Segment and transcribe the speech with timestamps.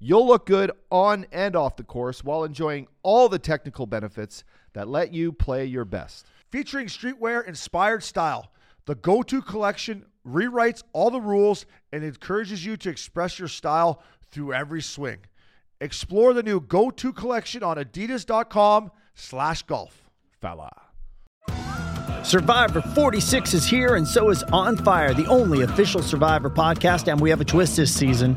[0.00, 4.44] You'll look good on and off the course while enjoying all the technical benefits
[4.74, 6.26] that let you play your best.
[6.50, 8.52] Featuring streetwear inspired style,
[8.86, 14.02] the Go To collection rewrites all the rules and encourages you to express your style
[14.30, 15.18] through every swing.
[15.80, 20.10] Explore the new Go To collection on adidas.com slash golf.
[20.40, 20.70] Fella.
[22.22, 27.10] Survivor 46 is here, and so is On Fire, the only official Survivor podcast.
[27.10, 28.36] And we have a twist this season.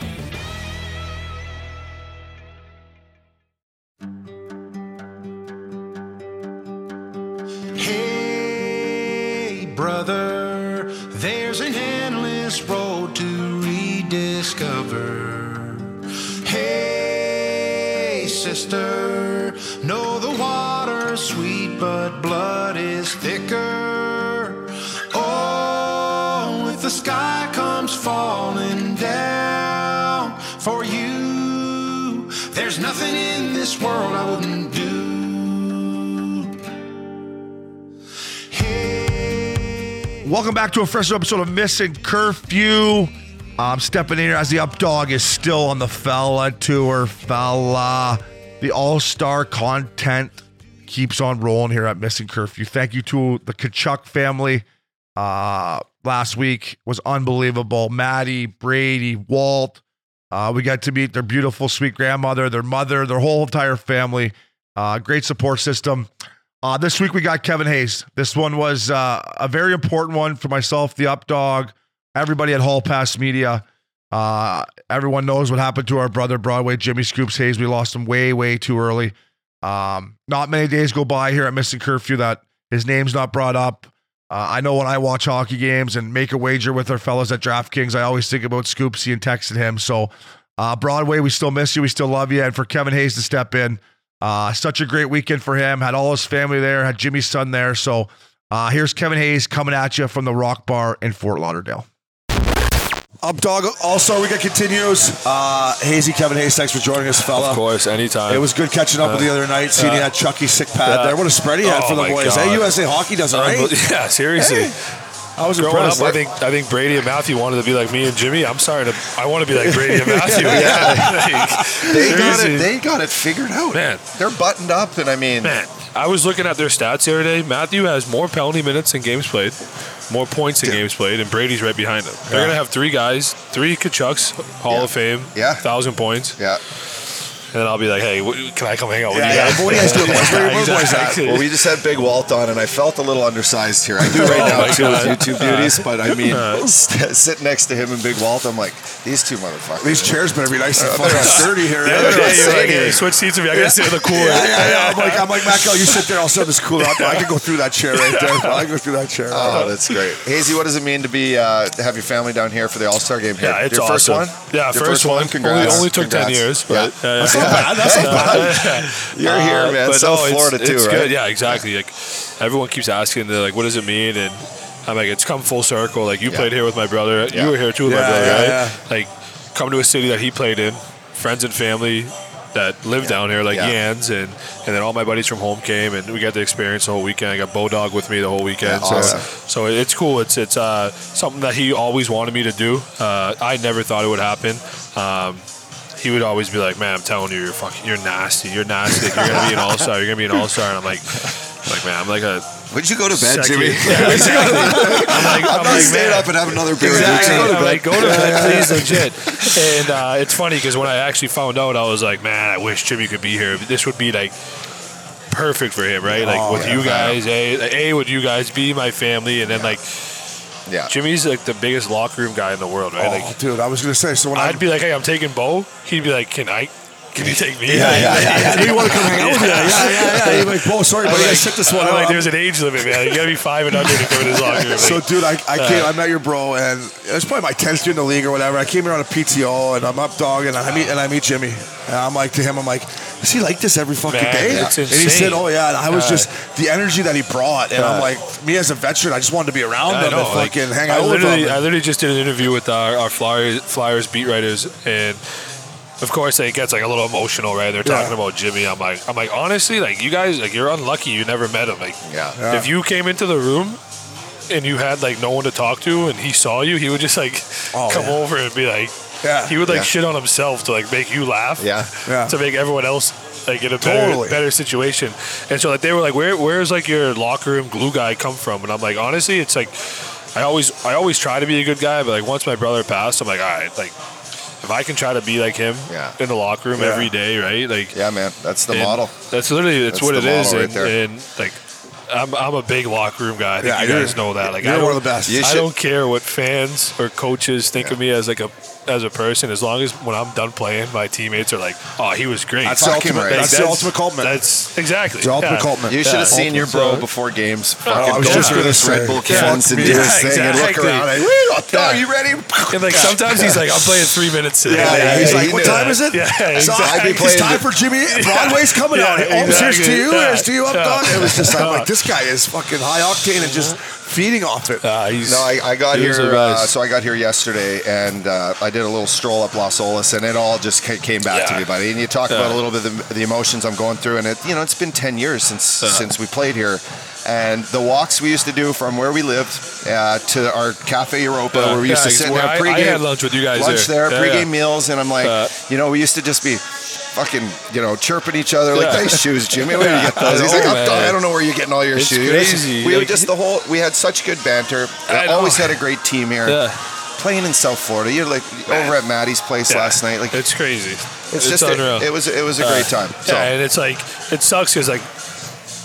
[26.91, 34.91] Sky comes falling down for you, there's nothing in this world I wouldn't do.
[40.29, 43.07] Welcome back to a fresh episode of Missing Curfew.
[43.57, 48.19] I'm stepping in here as the up dog is still on the fella tour, fella.
[48.59, 50.31] The all star content
[50.87, 52.65] keeps on rolling here at Missing Curfew.
[52.65, 54.65] Thank you to the Tkachuk family.
[55.15, 57.89] Uh, last week was unbelievable.
[57.89, 59.81] Maddie, Brady, Walt.
[60.31, 64.31] Uh, we got to meet their beautiful, sweet grandmother, their mother, their whole entire family.
[64.75, 66.07] Uh, great support system.
[66.63, 68.05] Uh, this week we got Kevin Hayes.
[68.15, 71.71] This one was uh, a very important one for myself, the Updog,
[72.15, 73.65] everybody at Hall Pass Media.
[74.11, 77.59] Uh, everyone knows what happened to our brother Broadway, Jimmy Scoops Hayes.
[77.59, 79.13] We lost him way, way too early.
[79.61, 83.55] Um, not many days go by here at Missing Curfew that his name's not brought
[83.55, 83.87] up.
[84.31, 87.33] Uh, I know when I watch hockey games and make a wager with our fellows
[87.33, 89.77] at DraftKings, I always think about Scoopsy and texting him.
[89.77, 90.09] So,
[90.57, 91.81] uh, Broadway, we still miss you.
[91.81, 92.41] We still love you.
[92.41, 93.77] And for Kevin Hayes to step in,
[94.21, 95.81] uh, such a great weekend for him.
[95.81, 97.75] Had all his family there, had Jimmy's son there.
[97.75, 98.07] So,
[98.51, 101.85] uh, here's Kevin Hayes coming at you from the Rock Bar in Fort Lauderdale.
[103.23, 105.11] Up dog All Star Weekend continues.
[105.25, 107.49] Uh, Hazy Kevin Hayes, thanks for joining us, fella.
[107.51, 108.33] Of course, anytime.
[108.33, 110.89] It was good catching up with the other night, seeing you had Chucky sick pad
[111.01, 111.03] Yeah.
[111.05, 111.15] there.
[111.15, 112.35] What a spread he had Oh for the boys.
[112.35, 112.47] God.
[112.47, 113.71] Hey, USA Hockey does it right.
[113.91, 114.71] Yeah, seriously.
[115.37, 116.01] I was Growing impressed.
[116.01, 118.45] up, I think I think Brady and Matthew wanted to be like me and Jimmy.
[118.45, 118.93] I'm sorry to.
[119.17, 120.45] I want to be like Brady and Matthew.
[120.47, 120.95] Yeah.
[121.81, 122.53] Like, They got seriously.
[122.55, 122.57] it.
[122.59, 123.73] They got it figured out.
[123.73, 123.97] Man.
[124.19, 127.23] they're buttoned up, and I mean, Man, I was looking at their stats the other
[127.23, 127.41] day.
[127.41, 129.53] Matthew has more penalty minutes in games played,
[130.11, 130.75] more points in Yeah.
[130.77, 132.13] games played, and Brady's right behind him.
[132.29, 132.45] They're Yeah.
[132.47, 134.31] gonna have three guys, three Tkachuks,
[134.61, 134.83] Hall Yeah.
[134.83, 135.53] of Fame, Yeah.
[135.55, 136.57] thousand points, yeah.
[137.51, 139.35] And then I'll be like, hey, wh- can I come hang out with Yeah, you
[139.35, 139.47] yeah.
[139.49, 139.57] guys?
[139.57, 140.31] But what are you guys doing, boys?
[140.31, 140.81] Where are your boys at?
[140.81, 141.27] Exactly.
[141.27, 143.97] Well, we just had Big Walt on, and I felt a little undersized here.
[143.99, 146.31] I do right Oh now my too with YouTube beauties, but I mean,
[146.67, 148.73] st- sitting next to him and Big Walt, I'm like,
[149.03, 149.83] these two motherfuckers.
[149.83, 151.83] These chairs better be nice and fucking sturdy here.
[151.83, 153.51] The other day, They're you like, hey, switch seats with me.
[153.51, 154.19] I gotta sit in the cooler.
[154.31, 154.91] Yeah, yeah, yeah.
[154.93, 156.19] I'm like, I'm like, Mackel, you sit there.
[156.19, 156.99] I'll set this cooler up.
[157.01, 158.29] I can go through that chair right there.
[158.51, 159.29] I can go through that chair.
[159.31, 160.15] Oh, that's great.
[160.25, 162.79] Hazy, what does it mean to be uh, to have your family down here for
[162.79, 163.49] the All Star game here?
[163.49, 164.29] Yeah, it's your first awesome.
[164.33, 164.53] one.
[164.53, 165.27] Yeah, Your first, one.
[165.27, 165.73] Congrats.
[165.75, 167.03] Only, only took ten years, but Yeah.
[167.03, 167.21] yeah, yeah.
[167.43, 167.77] Bad.
[167.77, 168.91] That's not bad.
[169.17, 169.93] You're here, man.
[169.93, 170.95] South no, it's- Florida too, it's right?
[170.95, 171.11] Good.
[171.11, 171.75] Yeah, exactly.
[171.75, 171.87] Like
[172.39, 174.33] everyone keeps asking, they're like, "What does it mean?" And
[174.87, 176.05] I'm like, "It's come full circle.
[176.05, 176.37] Like you Yeah.
[176.37, 177.27] played here with my brother.
[177.33, 177.45] Yeah.
[177.45, 178.47] You were here too with my brother, yeah, right?
[178.47, 178.69] yeah.
[178.89, 179.07] Like
[179.55, 180.73] come to a city that he played in,
[181.13, 182.05] friends and family."
[182.53, 183.93] That live down here, like Yeah.
[183.93, 186.85] Yans, and and then all my buddies from home came, and we got to experience
[186.87, 187.31] the whole weekend.
[187.31, 189.19] I got Bodog with me the whole weekend, Yeah, so awesome.
[189.47, 190.19] so it's cool.
[190.19, 192.81] It's it's uh, something that he always wanted me to do.
[192.99, 194.57] Uh, I never thought it would happen.
[194.97, 195.39] Um,
[196.01, 198.49] he would always be like, "Man, I'm telling you, you're fucking, you're nasty.
[198.49, 199.07] You're nasty.
[199.07, 199.97] Like, you're gonna be an all star.
[199.97, 201.03] You're gonna be an all star." And I'm like,
[201.69, 202.41] like man, I'm like a
[202.73, 203.65] Would you go to bed, second- Jimmy?
[203.87, 204.57] Yeah, exactly.
[205.07, 206.19] I'm like, I'm I'm not like, staying man.
[206.19, 206.89] up and have another beer.
[206.89, 207.35] Exactly.
[207.37, 207.71] Go to I'm bed.
[207.71, 209.11] like, go to bed, please, legit.
[209.81, 212.57] And uh, it's funny because when I actually found out, I was like, man, I
[212.57, 213.57] wish Jimmy could be here.
[213.57, 214.31] This would be like
[215.31, 216.25] perfect for him, right?
[216.25, 219.49] Like Oh, with yeah, you guys, a, a with you guys, be my family, and
[219.51, 219.79] then like
[220.71, 220.87] Yeah.
[220.87, 223.07] Jimmy's like the biggest locker room guy in the world, right?
[223.07, 224.15] Oh, like dude, I was gonna say.
[224.15, 225.65] So when I I'd be like, hey, I'm taking Beau.
[225.85, 226.69] He'd be like, can I?
[227.13, 227.67] Can you take me?
[227.67, 228.55] yeah, yeah, yeah, yeah.
[228.55, 229.47] Do you want to come hang out with you?
[229.47, 230.37] Yeah, yeah, yeah.
[230.37, 232.25] You're like, oh, sorry, I'm but you like, guys check this one I'm like, there's
[232.27, 233.07] an age limit, man.
[233.07, 234.77] You gotta be five and under to go in his locker room.
[234.77, 235.83] So, dude, I, I came.
[235.85, 238.31] I met your bro, and it was probably my tenth year in the league or
[238.31, 238.57] whatever.
[238.57, 241.07] I came here on a PTO, and I'm up dog, and I meet and I
[241.07, 242.83] meet Jimmy, and I'm like to him, I'm like,
[243.21, 244.49] is he like this every fucking Man, day?
[244.61, 245.67] it's and he said, oh yeah.
[245.69, 248.71] And I was Uh, just the energy that he brought, and I'm like, me as
[248.71, 250.89] a veteran, I just wanted to be around I him know, and like, fucking hang
[250.89, 251.27] out with him.
[251.49, 255.15] I literally just did an interview with our, our Flyers, Flyers beat writers, and
[256.01, 257.71] of course it gets like a little emotional, right?
[257.71, 258.13] They're talking Yeah.
[258.15, 258.65] about Jimmy.
[258.67, 261.11] I'm like, I'm like, honestly, like you guys, like you're unlucky.
[261.11, 261.79] You never met him.
[261.79, 262.33] Like, Yeah.
[262.39, 262.55] Yeah.
[262.57, 263.77] if you came into the room
[264.51, 267.01] and you had like no one to talk to, and he saw you, he would
[267.01, 267.41] just like
[267.73, 268.11] Oh, come yeah.
[268.11, 268.89] over and be like,
[269.23, 269.47] Yeah.
[269.47, 269.83] he would like Yeah.
[269.83, 271.61] shit on himself to like make you laugh.
[271.63, 271.85] Yeah.
[272.07, 272.27] Yeah.
[272.27, 273.13] To make everyone else
[273.47, 274.29] like in a better, Totally.
[274.29, 275.13] better situation.
[275.49, 278.35] And so like they were like, where where's like your locker room glue guy come
[278.35, 278.63] from?
[278.63, 279.69] And I'm like, honestly, it's like
[280.35, 282.83] I always I always try to be a good guy, but like once my brother
[282.83, 283.91] passed, I'm like, all right, like
[284.63, 286.11] if I can try to be like him Yeah.
[286.19, 286.87] in the locker room Yeah.
[286.93, 287.69] every day, right?
[287.69, 288.31] Like Yeah, man.
[288.43, 289.09] That's the model.
[289.31, 290.53] That's literally that's, That's what it is.
[290.53, 291.53] right and, and like
[292.13, 293.59] I'm, I'm a big locker room guy.
[293.59, 294.51] I think Yeah, you guys know that.
[294.51, 295.29] Like one of the best.
[295.45, 298.49] I don't care what fans or coaches think of me as like a
[298.87, 302.11] as a person, as long as when I'm done playing, my teammates are like, "Oh,
[302.11, 303.21] he was great." That's the ultimate.
[303.21, 303.29] right.
[303.37, 304.29] That's, the ultimate compliment.
[304.33, 305.59] That's exactly It's the ultimate yeah.
[305.61, 305.93] compliment.
[305.93, 306.37] You should have Yeah.
[306.37, 307.75] seen your bro So- before games.
[307.85, 309.79] Oh, I Fucking was go just through gonna this say, Red Bull fuck cans and
[309.79, 309.85] me.
[309.85, 310.89] do Yeah, his thing and look exactly.
[310.89, 311.07] around.
[311.07, 311.79] Like, Yeah.
[311.91, 312.29] Are you ready?
[312.73, 315.53] And like sometimes he's like, "I'm playing three minutes today." Yeah, yeah, he's he like,
[315.53, 315.91] what time that.
[315.91, 316.13] is it?
[316.13, 316.85] Yeah, So exactly.
[316.99, 318.05] I think it's time for Jimmy.
[318.23, 319.19] Broadway's coming Yeah, out.
[319.29, 320.11] Oh, here's to you.
[320.11, 320.27] Yeah.
[320.27, 320.83] Here's to you up Yeah.
[320.83, 321.05] dog.
[321.07, 323.75] It was just, I'm like, this guy is fucking high octane and just
[324.11, 324.81] feeding off it.
[325.13, 326.35] He's, No, I, I got he here.
[326.35, 329.79] Uh, so I got here yesterday, and uh, I did a little stroll up Las
[329.79, 331.59] Olas, and it all just came back to Yeah.
[331.59, 331.91] me, buddy.
[331.91, 334.27] And you talk about a little bit of the, the emotions I'm going through, and
[334.27, 336.79] it, you know, it's been ten years since since we played here,
[337.27, 341.21] and the walks we used to do from where we lived uh, to our Cafe
[341.23, 343.61] Europa, where we used to sit and have I- I had lunch with you guys
[343.61, 344.09] lunch there.
[344.09, 346.57] there, pregame meals, and I'm like, Uh, you know, we used to just be.
[347.11, 349.75] Fucking, you know, chirping each other like nice shoes, Jimmy.
[349.75, 350.39] Where do you get those?
[350.39, 351.03] I He's like, "I'm done.
[351.03, 352.29] I don't know where you're getting all your It's shoes.
[352.29, 352.85] crazy.
[352.85, 353.59] We Like- just the whole.
[353.69, 354.87] We had such good banter.
[355.09, 355.33] I know.
[355.39, 356.71] Always had a great team here Yeah.
[357.17, 358.13] playing in South Florida.
[358.13, 360.21] You're like over at Maddie's place last night.
[360.21, 360.91] Like it's crazy.
[361.35, 362.01] it's, just it, unreal.
[362.01, 363.09] it was it was a great time.
[363.21, 363.99] So Yeah, and it's like
[364.31, 365.01] it sucks because like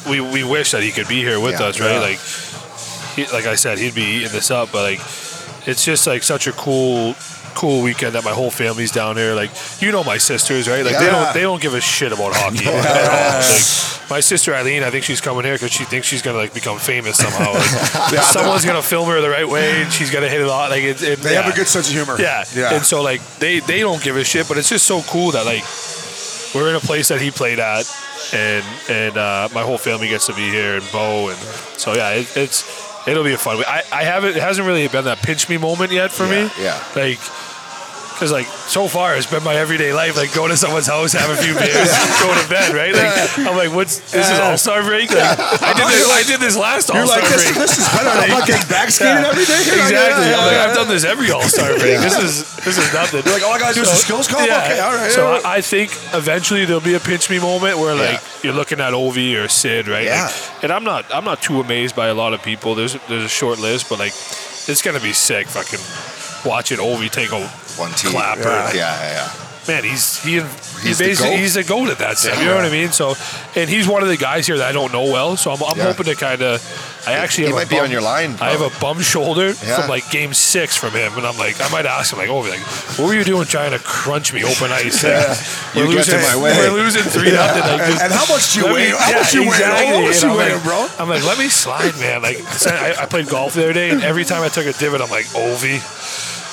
[0.09, 1.67] we we wish that he could be here with Yeah.
[1.67, 1.91] us, right?
[1.95, 2.01] Yeah.
[2.01, 2.21] Like,
[3.17, 5.01] he, like I said, he'd be eating this up, but like
[5.67, 7.17] it's just like such a cool
[7.57, 9.35] cool weekend that my whole family's down here.
[9.35, 9.51] Like
[9.81, 10.85] you know my sisters, right?
[10.85, 13.41] Like they don't they don't give a shit about hockey at all.
[13.41, 16.55] Like, my sister Eileen, I think she's coming here because she thinks she's gonna like
[16.55, 17.55] become famous somehow.
[17.55, 20.71] Like, someone's gonna film her the right way, and she's gonna hit it off.
[20.71, 21.43] Like it, it, They yeah.
[21.43, 22.17] have a good sense of humor.
[22.21, 22.45] Yeah.
[22.55, 22.75] Yeah.
[22.75, 25.45] And so like they they don't give a shit, but it's just so cool that
[25.45, 25.65] like
[26.55, 27.85] we're in a place that he played at,
[28.33, 31.39] and and uh, my whole family gets to be here, and Beau, and
[31.77, 32.65] so yeah, it, it's
[33.09, 33.63] it'll be a fun.
[33.67, 36.49] I I haven't it hasn't really been that pinch me moment yet for me.
[36.61, 36.81] yeah.
[36.95, 37.19] Like.
[38.17, 40.17] Because like so far, it's been my everyday life.
[40.17, 41.93] Like going to someone's house, have a few beers,
[42.25, 42.73] go to bed.
[42.73, 42.97] Right?
[42.97, 43.13] Like
[43.45, 45.11] I'm like, what's this is All Star break?
[45.13, 46.09] Like I did this.
[46.09, 47.57] I did this last All You're Star like, this, break.
[47.61, 48.09] this is better.
[48.09, 49.29] I'm not getting back skating Yeah.
[49.29, 49.61] every day.
[49.61, 49.93] Exactly.
[49.93, 50.65] Yeah, yeah, I'm like, yeah.
[50.65, 52.01] I've done this every All Star break.
[52.01, 53.21] This is this is nothing.
[53.23, 54.49] You're like, all I gotta do is a skills comp?
[54.49, 55.41] Okay, all right, So yeah.
[55.45, 58.49] I, I think eventually there'll be a pinch me moment where like Yeah.
[58.49, 60.05] you're looking at Ovi or Sid, right?
[60.09, 60.25] Yeah.
[60.25, 62.75] Like, and I'm not I'm not too amazed by a lot of people.
[62.75, 64.17] There's there's a short list, but like
[64.73, 65.47] it's gonna be sick.
[65.53, 65.85] Fucking
[66.49, 67.45] watching Ovi take a
[67.79, 68.11] one team.
[68.13, 68.43] clapper.
[68.43, 69.33] Yeah, yeah, yeah.
[69.69, 70.41] man, he's he
[70.83, 71.39] he's, the basically goat.
[71.39, 72.39] he's a goat at that stuff.
[72.39, 72.93] You know what I mean?
[72.93, 73.15] So,
[73.55, 75.37] and he's one of the guys here that I don't know well.
[75.37, 75.85] So I'm, I'm Yeah.
[75.93, 76.63] hoping to kind of.
[77.09, 79.01] I actually He have a might be bum- on your line, I have a bum
[79.01, 79.79] shoulder Yeah.
[79.81, 82.41] from like game six from him, and I'm like, I might ask him like, oh,
[82.41, 82.59] like,
[82.99, 85.05] what were you doing trying to crunch me open ice?
[85.05, 85.15] Like,
[85.77, 86.51] You we're get losing, in my way.
[86.59, 87.63] We're losing three nothing.
[87.63, 88.91] Like, And, just- and how much do you let weigh?
[88.91, 89.63] me- How yeah, much you weigh?
[89.63, 90.89] How much And you I'm weigh, like, bro?
[90.99, 92.23] I'm like, let me slide, man.
[92.23, 94.73] Like, so I, I played golf the other day, and every time I took a
[94.73, 95.79] divot, I'm like, Ovi,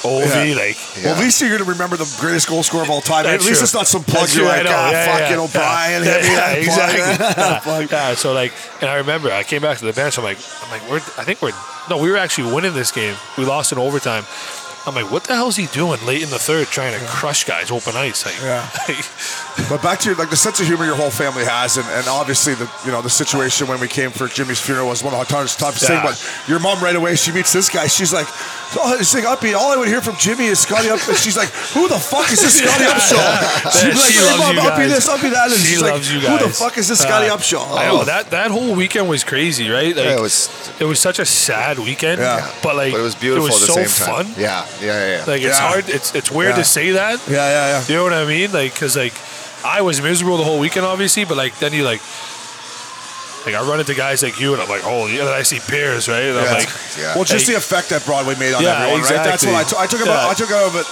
[0.03, 0.55] Ovi, Yeah.
[0.55, 0.77] like.
[1.03, 3.24] Well, at least you're going to remember the greatest goal scorer of all time.
[3.24, 3.63] That's at least true.
[3.65, 5.43] it's not some plug That's you're true, like, ah, Yeah, fucking yeah.
[5.43, 6.03] O'Brien.
[6.03, 7.88] Yeah, me yeah, exactly.
[7.91, 10.17] Yeah, so like, and I remember I came back to the bench.
[10.17, 11.51] I'm like, I'm like, we're, I think we're
[11.89, 13.15] no, we were actually winning this game.
[13.38, 14.24] We lost in overtime.
[14.85, 17.71] I'm like, what the hell's he doing late in the third, trying to crush guys
[17.71, 18.25] open ice?
[18.25, 18.67] Like, Yeah.
[19.69, 22.07] But back to your, like the sense of humor your whole family has, and, and
[22.07, 25.19] obviously the you know the situation when we came for Jimmy's funeral was one of
[25.19, 26.01] the toughest, toughest Yeah.
[26.01, 26.09] thing.
[26.09, 27.85] But your mom right away, she meets this guy.
[27.85, 28.25] She's like,
[28.75, 29.53] oh, she's like upbeat.
[29.55, 30.99] All I would hear from Jimmy is Scotty Up.
[31.07, 33.21] And she's like, who the fuck is this Scotty Upshall?
[33.77, 34.89] She'd be like, She hey, loves mom, you guys.
[34.89, 35.51] this, uppy that.
[35.51, 37.77] And She she's loves like, you who the fuck is this Scotty Uh, Upshall?
[37.77, 39.95] I know that that whole weekend was crazy, right?
[39.95, 40.49] Like, Yeah, it was-
[40.79, 42.19] it was such a sad weekend.
[42.19, 42.51] Yeah.
[42.63, 44.25] but like, But it was beautiful It was at the so same time.
[44.25, 44.33] fun.
[44.41, 45.17] Yeah, yeah, yeah.
[45.17, 45.23] yeah.
[45.25, 45.67] Like it's Yeah.
[45.69, 45.89] hard.
[45.89, 46.63] It's it's weird Yeah.
[46.63, 47.19] to say that.
[47.27, 47.83] Yeah, yeah, yeah.
[47.87, 48.51] You know what I mean?
[48.51, 49.13] Like, cause like
[49.65, 52.01] I was miserable the whole weekend, obviously, but like then you like
[53.45, 55.19] Like I run into guys like you, and I'm like, oh, yeah.
[55.19, 56.23] And then I see peers, right?
[56.23, 56.53] And I'm Yeah.
[56.63, 57.15] like, Yeah.
[57.15, 57.51] Well, just Hey.
[57.53, 59.09] the effect that Broadway made on Yeah, everyone, right?
[59.21, 59.75] That's what I, exactly.
[59.75, 60.23] t- I took about.
[60.23, 60.29] Yeah.
[60.29, 60.85] I took out of it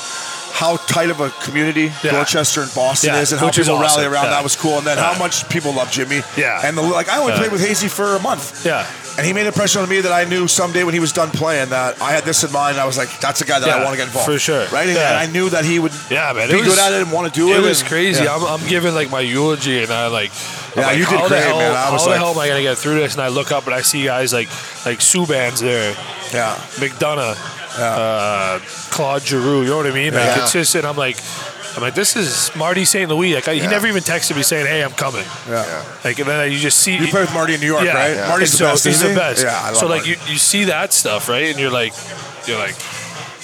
[0.51, 2.11] how tight of a community Yeah.
[2.11, 4.25] Dorchester and Boston Yeah, is, and how which is people rally around.
[4.25, 4.31] Yeah.
[4.31, 6.23] That was cool, and then how much people love Jimmy.
[6.35, 6.59] Yeah.
[6.61, 7.39] and the, like I only Yeah.
[7.39, 8.65] played with Hazy for a month.
[8.65, 8.83] yeah,
[9.21, 11.29] And he made an impression on me that I knew someday when he was done
[11.29, 12.79] playing that I had this in mind.
[12.79, 14.25] I was like, that's a guy that I want to get involved.
[14.31, 14.65] for sure.
[14.69, 14.87] Right?
[14.87, 15.15] And, Yeah.
[15.15, 16.49] I knew that he would yeah, man.
[16.49, 17.57] be was, good at it and want to do it.
[17.57, 18.23] It was and- crazy.
[18.23, 18.33] yeah.
[18.35, 20.31] I'm, I'm giving like my eulogy, and I like,
[20.75, 21.71] I'm Yeah, like, you did great, hell, man.
[21.75, 23.13] I was like, how the hell am I gonna get through this?
[23.13, 24.47] And I look up and I see guys like
[24.87, 25.91] like Subban's there,
[26.33, 26.55] yeah.
[26.81, 27.37] McDonagh,
[27.77, 28.57] uh,
[28.89, 29.61] Claude Giroux.
[29.61, 30.15] You know what I mean?
[30.15, 30.41] Like Yeah.
[30.43, 31.17] it's just, and I'm like,
[31.75, 33.09] I'm like, this is Marty St.
[33.09, 33.33] Louis.
[33.35, 33.69] Like I, he Yeah.
[33.69, 35.83] never even texted me saying, "Hey, I'm coming." Yeah.
[36.03, 38.15] Like and then you just see You played with Marty in New York, right?
[38.15, 38.27] yeah.
[38.27, 38.83] Marty's And the so best.
[38.85, 39.19] He's isn't the he?
[39.19, 39.43] best.
[39.43, 40.09] Yeah, I love so like Marty.
[40.11, 41.49] you, you see that stuff, right?
[41.49, 41.93] And you're like,
[42.47, 42.75] you're like,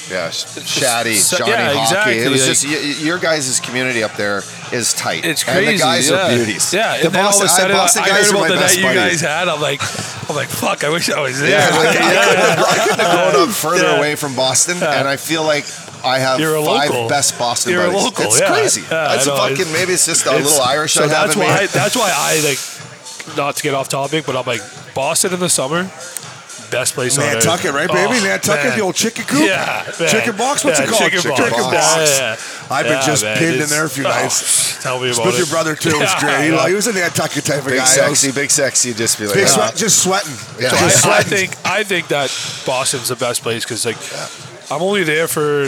[0.10, 1.82] Yeah, Shaddy, So- Johnny yeah, Hockey.
[1.84, 4.42] exactly, It was like- just y- y- your guys' community up there
[4.72, 5.26] is tight.
[5.26, 5.72] It's And crazy.
[5.74, 6.16] the guys yeah.
[6.16, 6.74] are beauties.
[6.74, 8.48] Yeah, the and then all of a sudden, I, Boston I guys heard are my
[8.48, 9.22] the best night you buddies.
[9.22, 9.48] guys had.
[9.50, 9.82] I'm like,
[10.30, 11.50] I'm like, fuck, I wish I was there.
[11.60, 13.98] Yeah, like, I, couldn't have, I couldn't have grown up further Yeah.
[13.98, 15.66] away from Boston, and I feel like
[16.08, 17.10] I have You're a five local.
[17.10, 18.48] best Boston You're a local, it's yeah.
[18.54, 18.82] crazy.
[18.82, 19.54] Yeah, I That's fucking.
[19.54, 21.62] it's- maybe it's just a It's- little Irish So I that's why.
[21.62, 21.68] me.
[21.68, 22.60] That's why I like.
[23.36, 24.62] Not to get off topic, but I'm like
[24.96, 25.84] Boston in the summer,
[26.72, 27.34] best place on earth.
[27.44, 28.18] Nantucket, right, baby?
[28.20, 28.78] Oh, Nantucket, man.
[28.78, 29.46] the old chicken coop?
[29.46, 30.10] Yeah, man.
[30.10, 30.64] Chicken box?
[30.64, 31.02] What's yeah, it called?
[31.12, 31.52] Chicken, Chicken box.
[31.52, 32.18] box.
[32.20, 32.74] Yeah, yeah.
[32.76, 34.82] I've been just man, pinned in there a few oh, nights.
[34.82, 35.26] Tell me about it.
[35.26, 35.38] With it.
[35.40, 35.90] your brother too.
[35.90, 36.40] It was great.
[36.40, 36.66] He, I know.
[36.68, 37.86] he was a Nantucket type of Big guy.
[37.86, 38.94] sexy, big sexy.
[38.94, 40.32] Just be like, Big sweat, just sweating.
[40.58, 40.70] Yeah.
[40.70, 42.32] So Just I, I think I think that
[42.66, 43.98] Boston's the best place because like
[44.72, 45.68] I'm only there for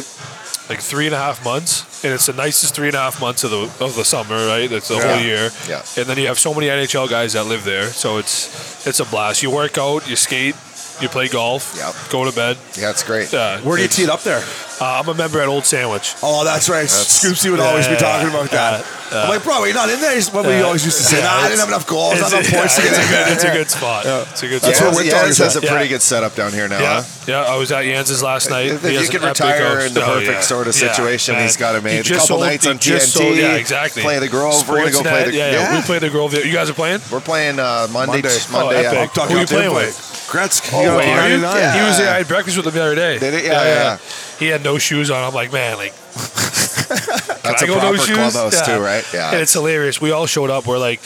[0.70, 3.44] like three and a half months, and it's the nicest three and a half months
[3.44, 4.72] of the of the summer, right?
[4.72, 5.14] It's the Yeah.
[5.14, 5.52] whole year.
[5.68, 5.82] Yeah.
[5.98, 9.06] And then you have so many NHL guys that live there, so it's it's a
[9.06, 9.42] blast.
[9.44, 10.56] You work out, you skate,
[11.02, 11.96] you play golf, Yep.
[12.10, 12.58] go to bed.
[12.78, 13.32] Yeah, it's great.
[13.32, 14.44] Yeah, Where do you tee it up there?
[14.82, 16.16] Uh, I'm a member at Old Sandwich.
[16.24, 16.88] Oh, that's right.
[16.88, 18.86] Scoopsy would yeah, always be talking about that.
[19.12, 20.16] yeah, I'm like, bro, you're not in there.
[20.16, 20.62] He's what we Yeah.
[20.62, 21.18] always used to say.
[21.20, 23.10] Yeah, nah, I didn't have enough goals, not It's, enough points it's to a get
[23.10, 23.34] good, in.
[23.34, 24.06] it's a good spot.
[24.32, 24.94] It's a good That's spot.
[24.94, 25.88] what we're Jans, has a pretty Yeah.
[25.90, 26.80] good setup down here now.
[26.80, 27.04] Yeah, Huh?
[27.28, 27.42] yeah.
[27.44, 28.68] I was at Yans's last night.
[28.72, 29.84] If He you has could retire house.
[29.88, 30.40] in the Oh, perfect yeah.
[30.42, 31.44] sort of situation, man.
[31.44, 32.06] he's got it He made.
[32.06, 33.00] A couple sold- nights he on TNT.
[33.06, 34.02] sold- yeah, exactly.
[34.02, 34.66] Play the Grove.
[34.70, 35.34] We're gonna go play the.
[35.34, 36.34] yeah, yeah, We play the Grove.
[36.34, 37.02] You guys are playing?
[37.12, 38.22] We're playing uh, Monday.
[38.22, 38.40] Monday.
[38.50, 38.78] Monday.
[38.78, 38.92] Oh, yeah.
[39.02, 39.12] epic.
[39.16, 39.86] Who you about the playing input.
[39.88, 40.16] with?
[40.30, 40.70] Gretzky.
[40.74, 41.38] Oh, He got wait, are you?
[41.38, 41.56] 99.
[41.58, 41.74] Yeah.
[41.82, 42.14] He was there.
[42.14, 43.18] I had breakfast with him the other day.
[43.20, 43.48] Did he?
[43.48, 43.98] Yeah, oh, yeah, yeah.
[44.40, 45.24] He had no shoes on.
[45.24, 48.16] I'm like, man, like, That's I a go no shoes?
[48.16, 48.76] clubhouse Yeah.
[48.78, 49.06] too, right?
[49.14, 49.32] Yeah.
[49.32, 50.00] And it's hilarious.
[50.02, 50.68] We all showed up.
[50.68, 51.00] We're like,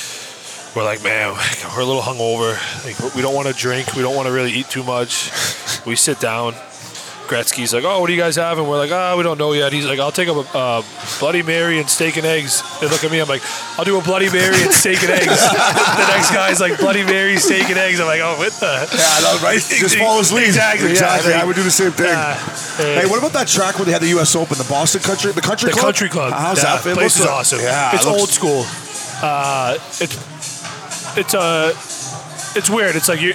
[0.75, 1.33] we're like, man,
[1.75, 2.53] we're a little hungover.
[2.85, 3.93] Like, we don't want to drink.
[3.95, 5.29] We don't want to really eat too much.
[5.85, 6.55] We sit down.
[7.33, 8.59] Gretzky's like, oh, what do you guys have?
[8.59, 9.73] And we're like, oh, we don't know yet.
[9.73, 10.83] He's like, I'll take a uh,
[11.19, 12.61] Bloody Mary and steak and eggs.
[12.79, 13.19] They look at me.
[13.19, 13.41] I'm like,
[13.79, 15.25] I'll do a Bloody Mary and steak and eggs.
[15.49, 17.99] the next guy's like, Bloody Mary, steak and eggs.
[17.99, 18.69] I'm like, oh, what the?
[18.93, 19.59] Yeah, I know, right?
[19.59, 20.45] Just follow his lead.
[20.45, 20.85] Exactly.
[20.87, 20.91] yeah.
[20.91, 21.31] Exactly.
[21.33, 22.13] Like, I would do the same thing.
[22.13, 22.35] uh,
[22.77, 24.35] Hey, what about that track where they had the U.S.
[24.35, 25.85] Open, the Boston Country, the Country the Club?
[25.85, 26.33] country club.
[26.33, 26.85] How's yeah, that?
[26.85, 27.59] It place is like- awesome.
[27.61, 28.63] Yeah, it's it looks- old school.
[29.25, 31.69] Uh, it's it's uh,
[32.55, 32.95] it's weird.
[32.95, 33.29] It's like you.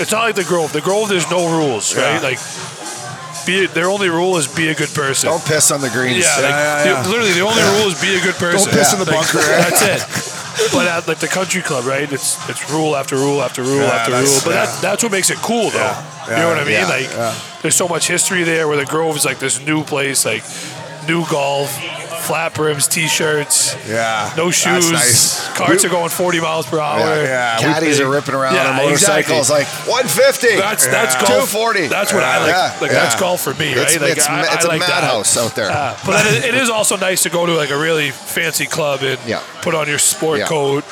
[0.00, 0.72] It's not like the Grove.
[0.72, 2.14] The Grove, there's no rules, right?
[2.14, 2.20] Yeah.
[2.22, 2.38] Like,
[3.48, 5.30] be their only rule is be a good person.
[5.32, 6.24] Don't piss on the greens.
[6.28, 7.08] yeah, like, yeah, the- yeah.
[7.08, 8.68] literally the only rule is be a good person.
[8.68, 9.64] Don't piss in the Like, bunker, right?
[9.72, 10.70] That's it.
[10.72, 12.10] But at like the country club, right?
[12.12, 14.40] It's it's rule after rule after rule Yeah, after rule.
[14.44, 14.66] But yeah.
[14.66, 15.94] that, that's what makes it cool, though.
[16.28, 16.72] you know what I mean?
[16.82, 17.08] yeah, like,
[17.62, 18.66] there's so much history there.
[18.66, 20.42] Where the Grove is like this new place, like
[21.06, 21.70] new golf,
[22.28, 24.30] flat brims, t-shirts, Yeah.
[24.36, 24.92] no That's shoes.
[24.92, 25.48] nice.
[25.56, 27.00] Carts We- are going 40 miles per hour.
[27.24, 29.64] Yeah, we Caddies played- are ripping around Yeah, on motorcycles exactly.
[29.64, 30.56] like 150.
[30.56, 31.20] That's that's Yeah.
[31.20, 31.50] golf.
[31.50, 31.86] 240.
[31.88, 32.48] That's what I like.
[32.48, 33.00] Yeah, like yeah.
[33.00, 33.78] that's golf for me, right?
[33.90, 35.02] It's, like it's, I, it's I a like that.
[35.02, 35.70] madhouse out there.
[35.70, 39.02] Uh, but it, it is also nice to go to like a really fancy club
[39.02, 39.40] and Yeah.
[39.62, 40.46] put on your sport Yeah.
[40.46, 40.84] coat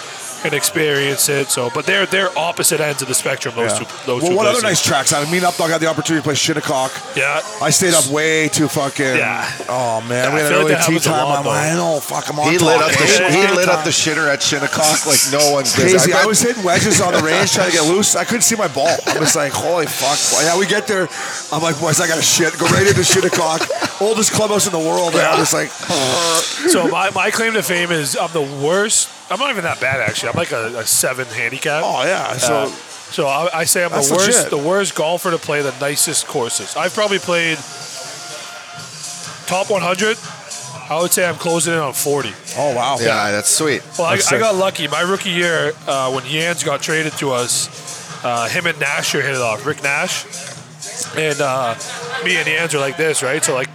[0.47, 1.49] and experience it.
[1.51, 3.55] So, but they're they're opposite ends of the spectrum.
[3.55, 3.79] Those Yeah.
[3.81, 4.07] two.
[4.07, 5.13] Those well, two what other nice tracks?
[5.13, 6.93] I mean, me and Updog had the opportunity to play Shinnecock.
[7.17, 7.43] Yeah.
[7.61, 9.17] I stayed up way too fucking.
[9.17, 9.51] Yeah.
[9.69, 11.25] Oh man, Yeah, we I had feel an like early that tea time.
[11.29, 12.69] lot, I'm like, I know, fuck, I'm on He top.
[12.69, 15.65] lit up the sh- he lit up the shitter at Shinnecock like no one.
[15.65, 15.75] does.
[15.75, 16.13] Crazy.
[16.13, 18.17] I I was hitting wedges on the range trying to get loose.
[18.17, 18.89] I couldn't see my ball.
[19.07, 20.19] I was like, holy fuck.
[20.43, 21.09] Yeah, we get there.
[21.53, 22.57] I'm like, boys, I got to shit.
[22.59, 23.63] Go right into Shinnecock.
[24.01, 25.13] Oldest clubhouse in the world.
[25.15, 29.09] And I'm just like, So my, my claim to fame is I'm the worst.
[29.31, 30.29] I'm not even that bad actually.
[30.31, 31.83] I'm like a, a seven handicap.
[31.85, 32.33] oh yeah.
[32.37, 34.51] So Uh, so I, I say I'm the worst, legit.
[34.51, 36.75] the worst golfer to play the nicest courses.
[36.77, 37.57] I've probably played
[39.47, 40.19] top 100.
[40.89, 42.31] I would say I'm closing in on 40.
[42.57, 42.97] oh wow.
[43.01, 43.83] yeah, that's sweet.
[43.99, 44.41] Well, I, That's I sick.
[44.41, 44.87] got lucky.
[44.89, 49.33] My rookie year, uh, when Yans got traded to us, uh, him and Nasher hit
[49.35, 49.67] it off.
[49.67, 50.25] Rick Nash,
[51.17, 51.75] and uh,
[52.25, 53.43] me and Yans are like this, right?
[53.43, 53.69] So like,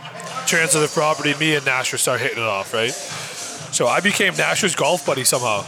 [0.47, 1.33] transfer the property.
[1.39, 2.91] Me and Nasher start hitting it off, right?
[3.71, 5.63] So I became Nasher's golf buddy somehow.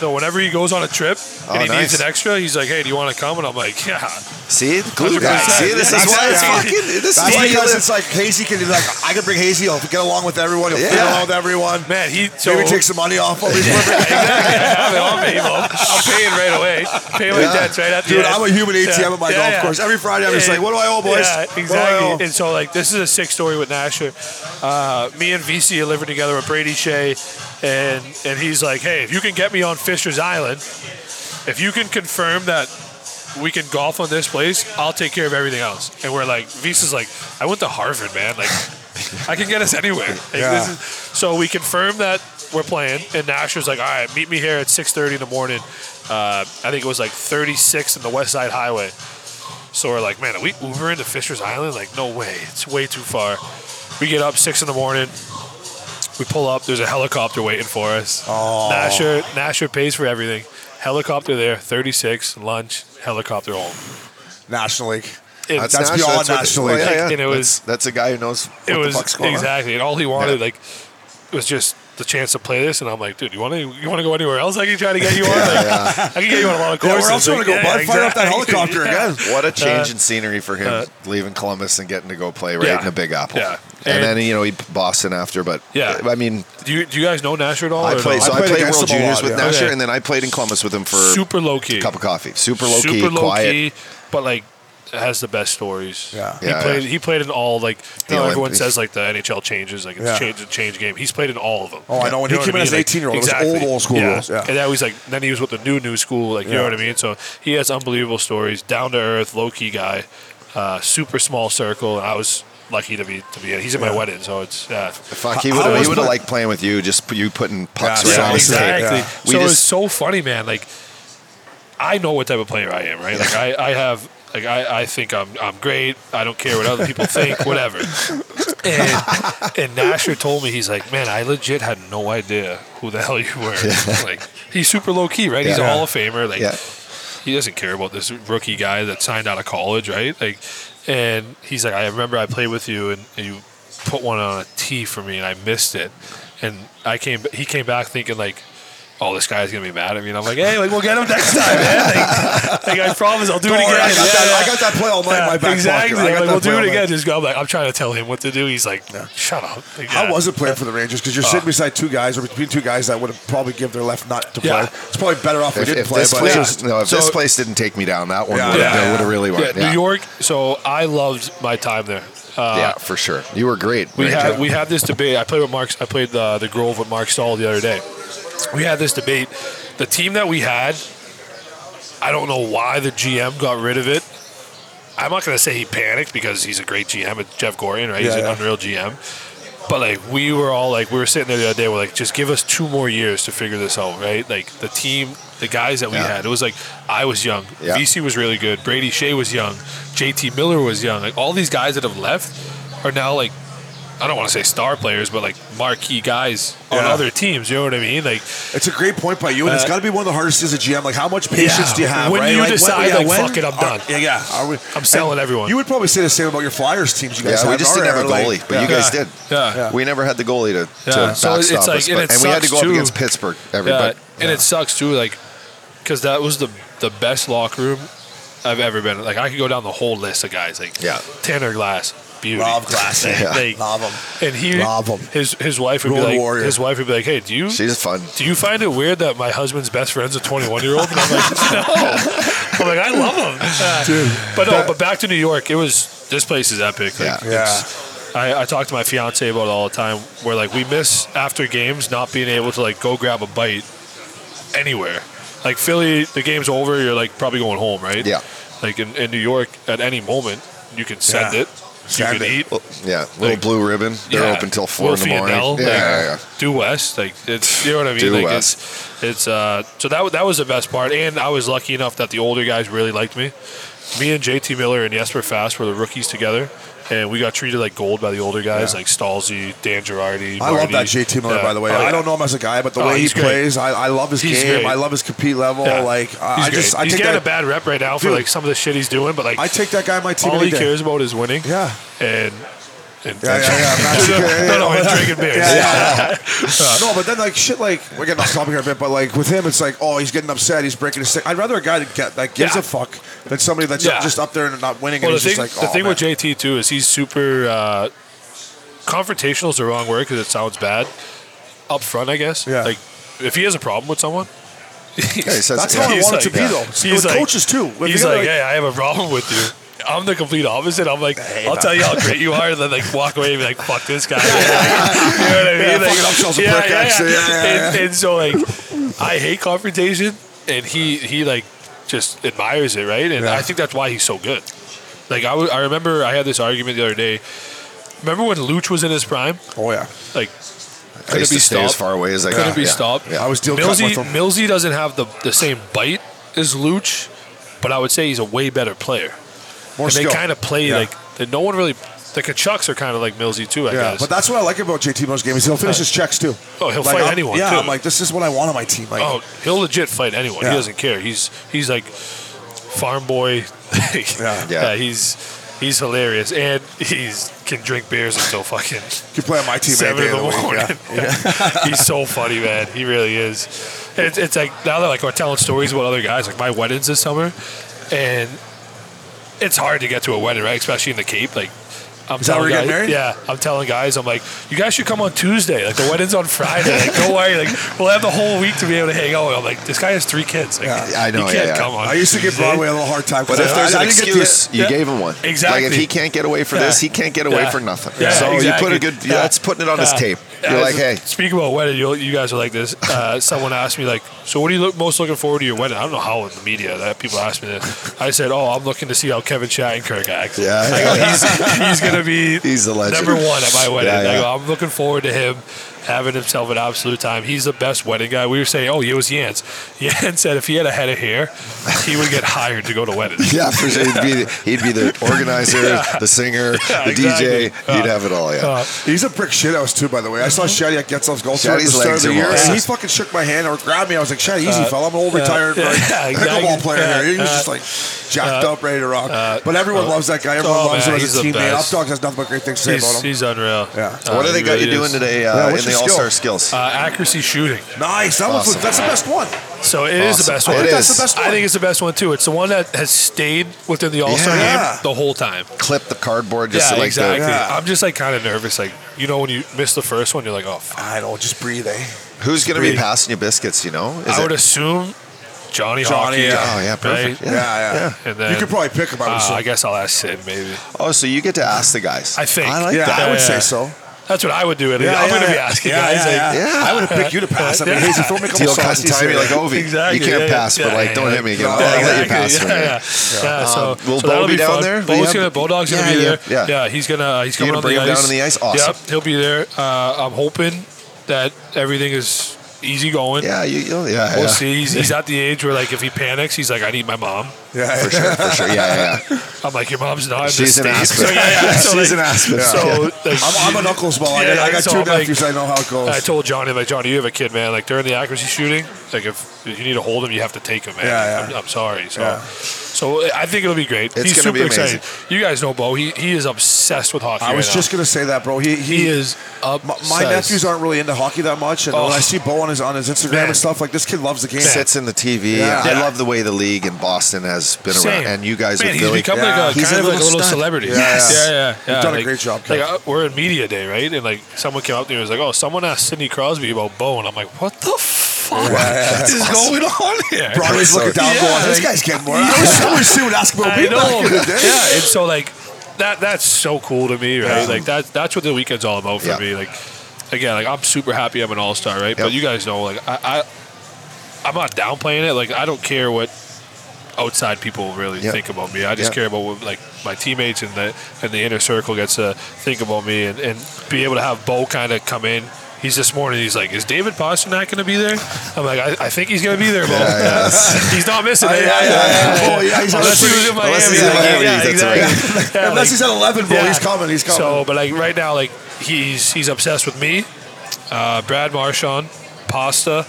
[0.00, 1.18] So whenever he goes on a trip
[1.50, 1.80] and Oh, he nice.
[1.92, 4.08] needs an extra, he's like, "Hey, do you want to come?" And I'm like, "Yeah."
[4.48, 5.36] See, glue guy.
[5.44, 6.72] See, this is why it's fucking.
[7.04, 7.76] This That's is why you because live.
[7.76, 9.64] it's like Hazy can be like, I can bring Hazy.
[9.68, 10.72] He'll get along with everyone.
[10.72, 11.10] He'll fit Yeah.
[11.12, 11.84] along with everyone.
[11.86, 13.42] Man, he so Maybe take some money off.
[13.44, 13.94] Of exactly.
[14.08, 15.44] I mean, I'll pay him.
[15.44, 16.86] I'm paying right away.
[17.18, 17.52] Pay my Yeah.
[17.52, 18.34] debts right at the Dude, end.
[18.34, 19.12] I'm a human ATM Yeah.
[19.12, 19.62] at my Yeah, golf yeah.
[19.62, 19.80] course.
[19.80, 21.26] Every Friday, I'm just like, what do I owe, boys?
[21.26, 22.06] Yeah, What do I exactly.
[22.08, 22.18] owe?
[22.18, 24.14] And so, like, this is a sick story with Nasher.
[24.62, 27.16] Uh, me and Vesey are living together with Brady Skjei,
[27.62, 30.60] and and he's like, hey, if you can get me on Fisher's Island,
[31.46, 32.68] if you can confirm that
[33.42, 35.90] we can golf on this place, I'll take care of everything else.
[36.04, 37.08] And we're like, Vesey's like,
[37.40, 38.36] I went to Harvard, man.
[38.36, 38.50] Like,
[39.28, 40.08] I can get us anywhere.
[40.08, 40.62] Like, Yeah.
[40.70, 42.20] is, so we confirm that
[42.52, 45.58] we're playing, and Nasher's like, all right, meet me here at 6:30 in the morning.
[46.10, 48.90] Uh, I think it was like 36 in the West Side Highway.
[49.72, 51.74] So we're like, man, are we Uber into Fisher's Island?
[51.74, 52.34] Like, no way.
[52.42, 53.36] It's way too far.
[54.00, 55.08] We get up six in the morning.
[56.18, 56.62] We pull up.
[56.64, 58.24] There's a helicopter waiting for us.
[58.26, 58.70] Oh.
[58.72, 60.44] Nasher, Nasher pays for everything.
[60.80, 63.72] Helicopter there, 36, lunch, helicopter home.
[64.48, 65.06] National League.
[65.48, 66.78] It, That's Nash- beyond what- National League.
[66.78, 67.08] yeah, yeah.
[67.10, 69.30] And it was- That's, that's a guy who knows what it the was fuck's going
[69.30, 69.34] on.
[69.34, 70.44] exactly, and all he wanted, Yeah.
[70.46, 70.56] like,
[71.32, 72.80] was just the chance to play this.
[72.80, 74.56] And I'm like, dude, you want to you want to go anywhere else?
[74.56, 75.30] I can try to get you on.
[75.30, 77.02] Like, I can get you on a lot of Yeah, courses.
[77.04, 77.84] where else you want to go, yeah, bud?
[77.86, 79.10] Fire up that helicopter Yeah.
[79.12, 79.32] again.
[79.34, 82.56] What a change in scenery for him uh, leaving Columbus and getting to go play
[82.56, 82.78] right Yeah.
[82.78, 83.40] in the Big Apple.
[83.40, 83.58] Yeah.
[83.84, 86.00] And, And- then you know he Boston after, but Yeah.
[86.04, 87.84] I mean Do you do you guys know Nasher at all?
[87.84, 88.24] I played no?
[88.26, 89.48] so I I played played, World Juniors lot, with yeah.
[89.48, 89.72] Nasher, Okay.
[89.72, 91.78] and then I played in Columbus with him for super low key.
[91.78, 92.32] a cup of coffee.
[92.34, 93.52] Super low key, super low quiet.
[93.52, 93.72] key,
[94.10, 94.44] but like
[94.92, 96.12] has the best stories.
[96.14, 96.38] Yeah.
[96.40, 96.82] he Yeah, played.
[96.82, 96.88] yeah.
[96.88, 97.78] He played in all like
[98.08, 100.18] you know, Olympic- everyone says like the NHL changes like it's Yeah.
[100.18, 100.96] change the change game.
[100.96, 101.82] He's played in all of them.
[101.88, 102.20] Oh, I know.
[102.20, 102.78] When You he came what in I as mean?
[102.78, 103.48] an 18 year old, Exactly.
[103.48, 104.12] it was old, old school yeah.
[104.12, 104.30] rules.
[104.30, 104.44] Yeah.
[104.48, 106.32] And then he's like, then he was with the new new school.
[106.34, 106.96] Like you know what I mean.
[106.96, 108.62] So he has unbelievable stories.
[108.62, 110.04] Down to earth, low key guy,
[110.54, 111.98] uh, super small circle.
[111.98, 113.52] And I was lucky to be to be.
[113.54, 113.60] in.
[113.60, 114.90] He's at my wedding, so it's yeah.
[114.90, 116.80] Fuck, he How- would how have was he would have the- liked playing with you.
[116.82, 118.34] Just you putting pucks Yeah, right yeah, tape.
[118.36, 118.98] exactly.
[118.98, 119.06] Yeah.
[119.26, 120.46] We So just- it's so funny, man.
[120.46, 120.66] Like
[121.80, 123.18] I know what type of player I am, right?
[123.18, 125.96] Like I, I have like I, I think I'm I'm great.
[126.12, 127.78] I don't care what other people think, whatever.
[127.78, 128.90] And
[129.58, 133.18] and Nasher told me he's like, man, I legit had no idea who the hell
[133.18, 133.56] you were.
[134.04, 134.20] Like
[134.52, 135.46] he's super low key, right?
[135.46, 135.72] He's a Yeah.
[135.74, 136.28] Hall of Famer.
[136.28, 136.56] Like Yeah.
[137.24, 140.18] he doesn't care about this rookie guy that signed out of college, right?
[140.20, 140.38] Like,
[140.86, 143.38] and he's like, I remember I played with you and, and you
[143.86, 145.90] put one on a tee for me and I missed it,
[146.42, 148.42] and I came, he came back thinking like.
[149.00, 150.98] Oh, this guy's gonna be mad at me, and I'm like, "Hey, like, we'll get
[150.98, 151.86] him next time, man.
[151.86, 154.36] Like, like, I promise, I'll do Don't it worry, again." I got, Yeah, that, yeah.
[154.42, 155.94] I got that play all night in my back exactly.
[155.96, 156.02] pocket.
[156.02, 156.72] I got Like, that we'll play do all it night.
[156.72, 156.88] again.
[156.88, 157.16] Just go.
[157.18, 158.46] I'm like, I'm trying to tell him what to do.
[158.46, 158.82] He's like,
[159.14, 160.10] "Shut up." Like, How yeah.
[160.10, 161.00] was it playing for the Rangers?
[161.00, 163.72] Because you're sitting beside two guys, or between two guys that would have probably give
[163.72, 164.66] their left nut to Yeah.
[164.66, 164.78] play.
[164.88, 166.00] It's probably better off we If, didn't if play.
[166.00, 166.38] this But place, yeah.
[166.40, 168.50] was, no, if So- this place didn't take me down, that one Yeah.
[168.52, 168.90] would have Yeah.
[168.90, 169.56] would have really Yeah, went.
[169.56, 170.00] New York.
[170.18, 172.02] So I loved my time there.
[172.36, 173.22] Uh, yeah, for sure.
[173.34, 173.88] You were great.
[173.96, 175.16] We had we had this debate.
[175.16, 175.70] I played with Mark.
[175.80, 177.80] I played uh, the Grove with Marc Staal the other day.
[178.54, 179.28] We had this debate.
[179.78, 180.76] The team that we had,
[182.00, 184.04] I don't know why the GM got rid of it.
[184.96, 187.18] I'm not going to say he panicked because he's a great GM.
[187.20, 188.02] It's Jeff Gorton, right?
[188.04, 188.32] Yeah, he's an yeah.
[188.36, 189.68] unreal GM.
[189.68, 191.68] But like we were all like we were sitting there the other day.
[191.68, 194.28] We're like, just give us two more years to figure this out, right?
[194.28, 196.06] Like the team, the guys that we Yeah.
[196.16, 196.24] had.
[196.24, 196.54] It was like
[196.88, 197.44] I was young.
[197.60, 198.64] Vesey was really good.
[198.64, 199.54] Brady Skjei was young.
[199.94, 201.02] JT Miller was young.
[201.02, 202.32] Like all these guys that have left
[202.84, 203.30] are now like
[204.00, 206.88] I don't want to say star players, but like marquee guys on Yeah.
[206.92, 207.50] other teams.
[207.50, 208.04] You know what I mean?
[208.04, 208.22] Like
[208.54, 210.12] It's a great point by you, and it's Uh, got to be one of the
[210.12, 210.84] hardest as a GM.
[210.84, 211.74] Like, how much patience Yeah.
[211.74, 212.12] do you have?
[212.12, 212.32] When right?
[212.32, 213.80] you like, decide, like, fuck it, I'm are- done.
[213.88, 214.22] yeah, yeah.
[214.34, 215.48] Are we, I'm selling and everyone.
[215.48, 217.18] You would probably say the same about your Flyers teams.
[217.18, 218.80] You guys, Yeah, we just didn't have a goalie, like- but you yeah.
[218.80, 219.08] guys did.
[219.30, 219.72] Yeah.
[219.72, 220.66] We never had the goalie to, Yeah.
[220.84, 222.68] to So backstop it's us, like- and but- it and we had to sucks go
[222.68, 223.36] up against Pittsburgh.
[223.52, 225.18] yeah, Everybody, and it sucks too, like
[225.82, 226.48] because that was the
[226.80, 227.80] the best locker room
[228.44, 229.02] I've ever been.
[229.04, 230.60] Like I could go down the whole list of guys.
[230.60, 230.98] Like Yeah.
[231.22, 233.04] Tanner Glass, beauty, Love Glass.
[233.04, 233.30] Like, Yeah.
[233.30, 234.26] like- Love 'em.
[234.28, 234.98] And he, Love 'em.
[235.12, 236.44] his his wife would Road be like, warrior.
[236.44, 238.00] his wife would be like, hey, do you she's fun.
[238.16, 240.88] do you find it weird that my husband's best friend's a 21 year old?
[240.90, 241.64] And I'm like, no.
[242.60, 243.38] I'm like, I love him.
[243.40, 246.98] Uh, but no, but back to New York, it was, this place is epic.
[246.98, 247.42] Like, Yeah.
[247.42, 250.64] it's- I, I talk to my fiance about it all the time where like we
[250.64, 253.64] miss after games not being able to like go grab a bite
[254.56, 255.02] anywhere.
[255.44, 258.04] Like Philly, the game's over, you're like probably going home, right?
[258.04, 258.20] Yeah.
[258.62, 260.42] Like in, in New York, at any moment,
[260.74, 261.42] you can send Yeah.
[261.42, 261.48] it.
[261.96, 262.50] Can eat.
[262.50, 263.96] Well, yeah, little Like- blue ribbon.
[264.10, 264.36] They're Yeah.
[264.36, 265.36] open till four in the morning.
[265.36, 266.18] Nell, yeah, like, yeah, yeah.
[266.38, 268.00] Due West, like it's you know what I mean.
[268.00, 268.58] Due like West.
[268.58, 271.96] it's it's uh so that that was the best part, and I was lucky enough
[271.96, 273.32] that the older guys really liked me.
[273.98, 276.50] Me and JT Miller and Jesper Fast were the rookies together,
[276.90, 280.40] and we got treated like gold by the older guys like Stalzy, Dan Girardi.
[280.40, 280.72] I love Marty.
[280.72, 281.42] that JT Miller, Yeah.
[281.42, 281.70] by the way.
[281.70, 283.22] Oh, I don't know him as a guy, but the Oh, way he he's great.
[283.24, 284.60] plays, I, I love his He's game.
[284.62, 284.66] great.
[284.66, 285.64] I love his compete level.
[285.66, 285.80] Yeah.
[285.80, 286.80] Like I He's I just, great.
[286.80, 288.14] I he's take getting that, a bad rep right now for Dude.
[288.14, 290.14] like some of the shit he's doing, but like I take that guy on my
[290.14, 290.58] team all any he day.
[290.58, 291.42] cares about is winning.
[291.44, 291.72] Yeah.
[292.00, 292.32] and
[293.04, 294.08] And Yeah, yeah, yeah.
[294.08, 294.78] Yeah, yeah, no, no, yeah.
[294.80, 295.36] and drinking beers.
[295.36, 296.76] Yeah, yeah.
[296.80, 299.14] no, but then like shit, like we're getting off topic here a bit, but like
[299.14, 301.24] with him, it's like, oh, he's getting upset, he's breaking his stick.
[301.26, 302.60] I'd rather a guy that get that gives Yeah.
[302.60, 302.90] a fuck
[303.24, 304.00] than somebody that's Yeah.
[304.00, 305.82] just up there and not winning, Well, and the thing, just like, the oh, thing
[305.84, 305.90] man.
[305.90, 307.88] with JT too is he's super uh,
[308.86, 309.50] confrontational.
[309.50, 310.86] Is the wrong word because it sounds bad.
[311.70, 312.46] Up front, I guess.
[312.46, 312.64] Yeah.
[312.64, 312.78] Like
[313.20, 314.26] if he has a problem with someone,
[314.96, 315.82] Yeah, he says That's yeah.
[315.82, 316.48] how I want like- it to be, yeah.
[316.48, 316.64] though.
[316.64, 317.66] He's with like- coaches too.
[317.66, 320.86] If he's gotta, like, "Hey, I have a problem with you." I'm the complete opposite.
[320.86, 323.40] I'm like, I'll tell you how great you are, and then like walk away and
[323.40, 325.68] be like, "Fuck this guy." you know what I mean?
[325.68, 327.12] Yeah, Like, fucking upsells a prick, actually.
[327.12, 327.82] Yeah, yeah, and, yeah.
[327.86, 330.14] and so like, I hate confrontation,
[330.46, 331.44] and he he like
[331.86, 333.10] just admires it, right?
[333.10, 333.32] And Yeah.
[333.32, 334.42] I think that's why he's so good.
[335.10, 337.20] Like I, w- I remember I had this argument the other day.
[338.02, 339.38] Remember when Luch was in his prime?
[339.56, 340.28] oh yeah, Like,
[341.08, 341.74] could it be stay as stopped?
[341.74, 342.48] far away as I Could could.
[342.52, 342.68] it be yeah.
[342.68, 343.10] stopped?
[343.10, 343.24] Yeah.
[343.24, 344.12] I was deal cutting Millsy, with him.
[344.14, 346.00] Millsy doesn't have the, the same bite
[346.36, 347.08] as Luch,
[347.62, 349.14] but I would say he's a way better player.
[349.78, 350.78] More and they kind of play Yeah.
[350.78, 351.74] like that no one really.
[352.14, 354.00] The Tkachuks are kind of like Millsy too, I Yeah, guess.
[354.00, 356.34] but that's what I like about JT Miller's game is he'll finish his checks too.
[356.60, 357.56] Oh, he'll Like, fight I'm- anyone, Yeah, too.
[357.56, 358.88] I'm like, this is what I want on my team.
[358.90, 360.42] Like, oh, he'll legit fight anyone.
[360.42, 360.50] Yeah.
[360.50, 360.98] He doesn't care.
[361.00, 363.44] He's he's like farm boy.
[363.94, 364.46] Yeah.
[364.48, 364.74] Yeah.
[364.74, 365.16] he's
[365.60, 368.80] he's hilarious and he's can drink beers until fucking
[369.14, 370.42] you play on my team seven any in the of the week.
[370.42, 370.78] morning.
[370.94, 371.64] Yeah.
[371.68, 372.66] He's so funny, man.
[372.68, 373.46] He really is.
[373.96, 376.50] And It's, it's like now that like we're telling stories about other guys, like my
[376.50, 377.32] weddings this summer,
[377.92, 378.28] and
[379.40, 380.58] it's hard to get to a wedding, right?
[380.58, 381.34] Especially in the Cape.
[381.36, 381.50] Like
[382.10, 382.88] I'm Is that telling where guys, married?
[382.90, 385.66] yeah, I'm telling guys, I'm like, you guys should come on Tuesday.
[385.66, 386.70] Like the wedding's on Friday.
[386.78, 387.48] Like don't worry, like
[387.78, 389.34] we'll have the whole week to be able to hang out.
[389.36, 390.58] I'm like, this guy has three kids.
[390.58, 390.90] Like, Yeah.
[391.02, 391.56] I know, He can't yeah.
[391.58, 391.86] come on.
[391.86, 393.26] I used to give Broadway a little hard time.
[393.26, 394.68] 'cause But if there's I an didn't get the- excuse, you yeah.
[394.70, 395.16] gave him one.
[395.22, 395.64] Exactly.
[395.64, 396.62] Like if he can't get away for Yeah.
[396.66, 397.50] this, he can't get away Yeah.
[397.50, 397.92] for nothing.
[398.00, 398.94] Yeah, so you put a good.
[399.04, 399.12] Yeah.
[399.16, 399.22] Yeah.
[399.22, 400.18] That's putting it on his tape.
[400.42, 402.74] Yeah, You're like, hey, Speaking about wedding, you, you guys are like this.
[402.82, 405.56] Uh, someone asked me like, so what are you look, most looking forward to your
[405.56, 405.76] wedding?
[405.76, 408.00] I don't know how in the media that people ask me this.
[408.00, 410.38] I said, oh, I'm looking to see how Kevin Shattenkirk acts.
[410.38, 410.60] Yeah.
[410.72, 413.06] I go, he's, he's gonna be He's the legend.
[413.06, 413.92] number one at my wedding.
[413.92, 415.36] Yeah, I go, I'm looking forward to him
[415.88, 417.24] having himself an absolute time.
[417.24, 418.26] He's the best wedding guy.
[418.26, 419.42] We were saying, oh, it was Yance.
[419.80, 421.30] Jans said if he had a head of hair,
[421.84, 423.32] he would get hired to go to weddings.
[423.34, 423.84] yeah, for sure.
[423.84, 425.98] He'd be, he'd be the organizer, Yeah.
[425.98, 427.26] the singer, Yeah, the exactly.
[427.26, 427.42] DJ.
[427.66, 428.32] He'd Uh, have it all.
[428.34, 428.46] Yeah.
[428.46, 430.22] Uh, He's a brick shit house too, by the way.
[430.22, 432.36] I saw Shaddy at Getzlaff's golf tour at the Shaddy's start of the year, long.
[432.38, 433.96] and he fucking shook my hand or grabbed me.
[433.96, 434.88] I was like, Shaddy, easy, fella.
[434.88, 437.12] I'm an old retired yeah, like, yeah, pickleball player Yeah, here.
[437.12, 437.36] He was yeah.
[437.36, 437.62] just like
[438.12, 439.10] jacked up, ready to rock.
[439.44, 440.36] but everyone uh, loves that guy.
[440.36, 441.52] Everyone oh, loves man, him he's as a the teammate.
[441.52, 441.72] best.
[441.72, 443.08] Updog has nothing but great things to say he's, about him.
[443.08, 443.68] he's unreal.
[443.76, 443.98] Yeah.
[444.06, 446.10] Uh, what do they got you doing today Yeah, uh, in the your all star
[446.10, 446.52] skills?
[446.52, 447.58] Uh, accuracy shooting.
[447.78, 448.18] Nice.
[448.18, 448.54] That Awesome.
[448.54, 449.26] was that's the best one.
[449.62, 450.24] So it is Awesome.
[450.26, 450.64] the best It one.
[450.66, 450.70] is.
[450.72, 451.30] That's the best I one.
[451.32, 452.12] think it's the best one too.
[452.12, 454.72] It's the one that has stayed within the All Star Yeah.
[454.74, 455.44] game the whole time.
[455.58, 457.20] Clip the cardboard just yeah, to like exactly.
[457.20, 457.26] the.
[457.32, 457.56] Yeah.
[457.56, 458.58] I'm just like kind of nervous.
[458.58, 460.58] Like you know when you miss the first one, you're like, oh.
[460.58, 460.78] Fuck.
[460.80, 461.16] I know.
[461.16, 461.84] Just breathe, eh?
[462.20, 462.78] Who's going to be Breathe.
[462.80, 463.64] passing you biscuits?
[463.64, 464.36] You know, is I would it?
[464.36, 464.94] assume
[465.52, 466.22] Johnny, Johnny, Hockey.
[466.22, 466.36] yeah.
[466.56, 467.20] Oh yeah, perfect.
[467.22, 467.32] Right?
[467.32, 467.72] Yeah,
[468.04, 468.10] yeah.
[468.10, 469.00] And then you could probably pick him.
[469.00, 469.36] I would uh, assume.
[469.36, 470.52] I guess I'll ask Sid maybe.
[470.78, 472.16] Oh, so you get to ask the guys.
[472.18, 472.48] I think.
[472.48, 472.98] I like yeah, that.
[473.00, 473.70] I would Yeah, say so.
[474.08, 474.72] That's what I would do.
[474.72, 474.80] It.
[474.80, 476.06] Yeah, I'm yeah, going to be asking yeah, guys.
[476.06, 476.48] Yeah, like, yeah.
[476.48, 476.64] Yeah.
[476.66, 477.60] I would have picked you to pass.
[477.60, 477.80] I mean, Yeah.
[477.80, 479.00] Hazy, throw me a couple Deal cut and saucies time.
[479.02, 479.10] here.
[479.10, 479.58] You're like Ovi.
[479.58, 481.14] Exactly, You can't yeah, pass, yeah, but like, yeah, don't yeah.
[481.16, 481.44] hit me again.
[481.46, 482.32] Yeah, I'll let you pass.
[482.32, 482.64] Yeah, for yeah.
[483.22, 484.62] Yeah, so, Um, will so Beau that'll be down fun.
[484.62, 484.82] there?
[484.82, 486.48] Beau's have- gonna, Bulldog's gonna Yeah, be yeah, there.
[486.48, 486.68] yeah.
[486.68, 487.88] he's gonna he's coming gonna on bring the ice.
[488.00, 488.36] down on the ice?
[488.40, 488.74] Awesome.
[488.74, 489.46] Yep, he'll be there.
[489.58, 490.64] Uh, I'm hoping
[491.06, 493.24] that everything is easy going.
[493.24, 494.30] Yeah, you, you'll, yeah, We'll yeah.
[494.30, 494.54] see.
[494.54, 496.96] He's, he's at the age where, like, if he panics, he's like, "I need my
[496.96, 498.48] mom." Yeah, For sure, for sure.
[498.48, 499.18] Yeah, yeah, yeah.
[499.44, 501.06] I'm like, "Your mom's not She's an States." Aspen.
[501.06, 501.52] So, yeah, yeah.
[501.58, 502.40] So, She's like, an Aspen.
[502.40, 504.14] So, like, I'm, I'm an uncle as well.
[504.14, 505.88] I got, I got so two I'm like- I know how it goes.
[505.88, 507.52] I told Johnny, like, Johnny, you have a kid, man.
[507.52, 510.40] Like, during the accuracy shooting, like, if you need to hold him, you have to
[510.40, 510.86] take him, man.
[510.86, 511.26] Yeah, yeah.
[511.28, 511.88] I'm, I'm sorry.
[511.88, 512.20] So, Yeah.
[512.78, 513.96] So I think it'll be great.
[513.96, 514.80] It's He's gonna be super excited.
[515.10, 515.74] You guys know Beau.
[515.74, 517.24] He he is obsessed with hockey.
[517.24, 517.76] I was right just now.
[517.78, 518.38] gonna say that, bro.
[518.38, 519.64] He he, He is up.
[519.64, 521.84] My, my nephews aren't really into hockey that much, and Oh.
[521.84, 523.26] when I see Beau on his on his Instagram Man.
[523.26, 524.40] and stuff, like this kid loves the game.
[524.42, 525.38] Sits in the TV.
[525.38, 525.60] Yeah.
[525.64, 527.92] I love the way the league in Boston has been Same.
[528.04, 528.98] around, and you guys Man, with he's Philly.
[529.00, 529.46] become Yeah.
[529.46, 530.30] like a He's kind a of like a little little stud.
[530.38, 530.68] celebrity.
[530.68, 531.12] Yes.
[531.12, 531.74] Yeah, yeah, yeah.
[531.74, 533.92] You've done a great job, Like uh, we're in media day, right?
[533.92, 536.50] And like someone came up to me and was like, "Oh, someone asked Sidney Crosby
[536.52, 537.74] about Beau," and I'm like, "What the
[538.28, 542.16] fuck is going on here?" Broadway's looking down, Yeah, going, "This like- guy's getting more."
[542.16, 543.98] I wish, I wish Sue would ask about I me back know.
[544.06, 544.40] in the day.
[544.44, 545.32] Yeah, and so like
[545.78, 547.42] that that's so cool to me, right?
[547.42, 547.48] Yeah.
[547.54, 549.18] Like that that's what the weekend's all about for Yeah.
[549.18, 549.34] me.
[549.34, 549.50] Like
[550.12, 551.96] again, like I'm super happy I'm an all star, right?
[551.96, 553.22] But you guys know, like I, I
[554.28, 555.14] I'm not downplaying it.
[555.14, 556.10] Like I don't care what
[556.98, 558.12] outside people really Yep.
[558.12, 558.64] think about me.
[558.64, 558.94] I just Yep.
[558.94, 562.60] care about what like my teammates and the and the inner circle gets to think
[562.60, 563.38] about me and, and
[563.70, 565.22] be able to have Beau kind of come in.
[565.60, 566.20] He's this morning.
[566.20, 567.96] He's like, "Is David Pastrnak going to be there?"
[568.36, 569.74] I'm like, "I, I think he's going to be there, Beau.
[570.72, 571.42] he's not missing it.
[571.42, 572.40] yeah, yeah, yeah.
[572.42, 573.48] Yeah, Unless he was in Miami.
[573.48, 574.78] Unless he's in like, Miami, yeah, that's right.
[574.78, 575.40] exactly.
[575.40, 576.46] Yeah, Unless like- he's at 11, bro, yeah.
[576.46, 576.88] he's coming.
[576.88, 577.18] He's coming.
[577.18, 580.04] So, but like right now, like he's he's obsessed with me,
[580.70, 581.88] uh, Brad Marchand,
[582.28, 582.86] Pasta,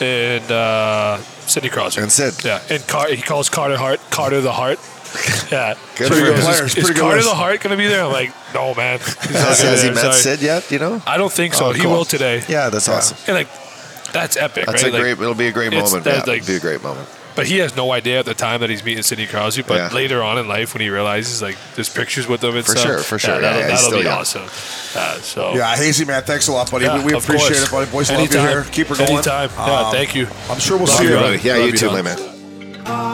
[0.00, 2.02] and uh, Sidney Crosby.
[2.02, 2.44] And Sid.
[2.44, 4.78] Yeah, and Car- he calls Carter Hart Carter the Heart.
[5.52, 5.74] Yeah.
[5.96, 6.44] Good So he for goes.
[6.44, 7.28] Players, Is, pretty is good Carter list.
[7.28, 8.04] the Heart going to be there?
[8.04, 8.98] I'm like, no, man.
[8.98, 10.12] Has, has he met.
[10.14, 10.70] Sid yet?
[10.70, 11.02] You know?
[11.06, 11.66] I don't think so.
[11.66, 11.92] Oh, he cool.
[11.92, 12.42] will today.
[12.48, 13.16] Yeah, that's awesome.
[13.28, 13.48] And like,
[14.12, 14.90] that's epic, That's right?
[14.90, 15.12] a Like, great.
[15.12, 16.04] It'll be a great moment.
[16.04, 17.08] that, yeah, like- it'll be a great moment.
[17.36, 19.62] But he has no idea at the time that he's meeting Sidney Crosby.
[19.62, 19.88] But Yeah.
[19.92, 22.82] later on in life, when he realizes like there's pictures with them and For stuff,
[22.84, 23.34] sure, for sure.
[23.34, 24.18] yeah, Yeah, that'll, yeah, he's that'll still be young.
[24.20, 24.42] awesome.
[24.96, 26.84] Uh, so Yeah, Hazy man, thanks a lot, buddy.
[26.84, 27.64] Yeah, we, we appreciate course.
[27.64, 27.90] it, buddy.
[27.90, 28.64] Boys, love you here.
[28.70, 29.10] Keep her going.
[29.14, 29.50] Anytime.
[29.56, 30.28] Yeah, Um, thank you.
[30.48, 31.16] I'm sure we'll Love see you, you.
[31.16, 31.38] buddy.
[31.38, 31.94] Yeah, Love you you, too, Don.
[31.94, 33.13] my man.